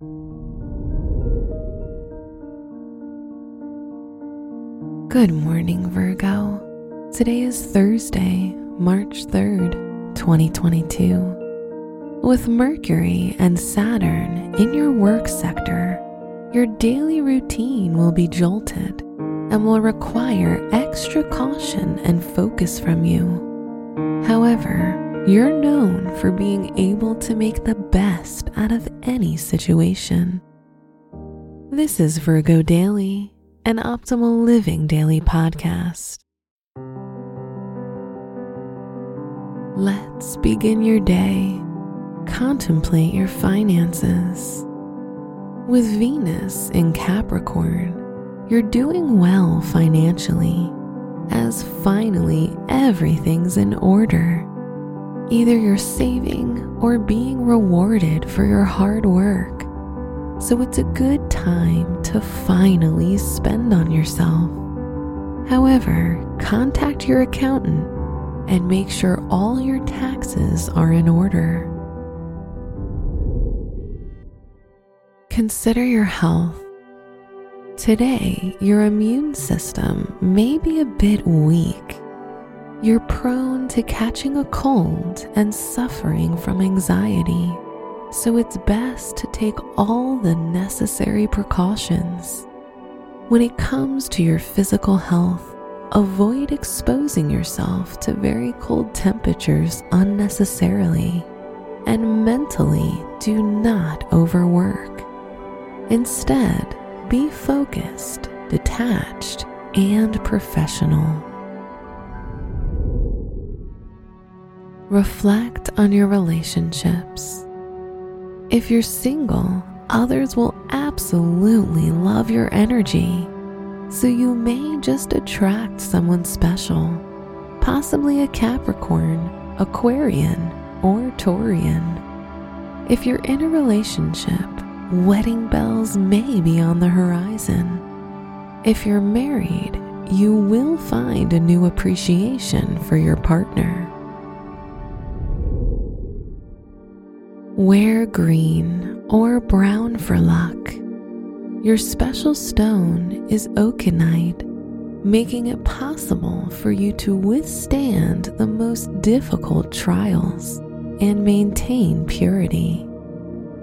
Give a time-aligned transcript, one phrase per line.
[0.00, 0.06] Good
[5.32, 7.10] morning, Virgo.
[7.12, 9.72] Today is Thursday, March 3rd,
[10.14, 12.20] 2022.
[12.22, 16.00] With Mercury and Saturn in your work sector,
[16.54, 23.26] your daily routine will be jolted and will require extra caution and focus from you.
[24.28, 30.40] However, you're known for being able to make the best out of any situation.
[31.70, 33.32] This is Virgo Daily
[33.68, 36.16] an optimal living daily podcast.
[39.76, 41.60] Let's begin your day.
[42.26, 44.64] Contemplate your finances.
[45.68, 47.94] With Venus in Capricorn,
[48.48, 50.72] you're doing well financially,
[51.30, 54.48] as finally everything's in order.
[55.30, 59.68] Either you're saving or being rewarded for your hard work
[60.40, 64.48] so it's a good time to finally spend on yourself.
[65.48, 67.84] However, contact your accountant
[68.48, 71.64] and make sure all your taxes are in order.
[75.28, 76.64] Consider your health.
[77.76, 82.00] Today, your immune system may be a bit weak.
[82.80, 87.52] You're prone to catching a cold and suffering from anxiety
[88.10, 92.46] so it's best to take all the necessary precautions.
[93.28, 95.54] When it comes to your physical health,
[95.92, 101.24] avoid exposing yourself to very cold temperatures unnecessarily,
[101.86, 105.02] and mentally do not overwork.
[105.90, 106.76] Instead,
[107.08, 111.27] be focused, detached, and professional.
[114.90, 117.44] Reflect on your relationships
[118.50, 123.28] if you're single, others will absolutely love your energy,
[123.90, 126.88] so you may just attract someone special,
[127.60, 129.18] possibly a Capricorn,
[129.58, 130.40] Aquarian,
[130.82, 132.90] or Taurian.
[132.90, 134.48] If you're in a relationship,
[134.90, 137.82] wedding bells may be on the horizon.
[138.64, 139.78] If you're married,
[140.10, 143.87] you will find a new appreciation for your partner.
[147.58, 150.72] Wear green or brown for luck.
[151.64, 154.44] Your special stone is okenite,
[155.04, 160.58] making it possible for you to withstand the most difficult trials
[161.00, 162.86] and maintain purity.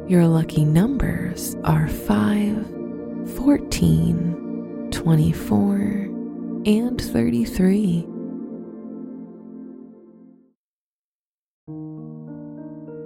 [0.10, 2.68] Your lucky numbers are 5,
[3.38, 5.76] 14, 24,
[6.66, 8.15] and 33.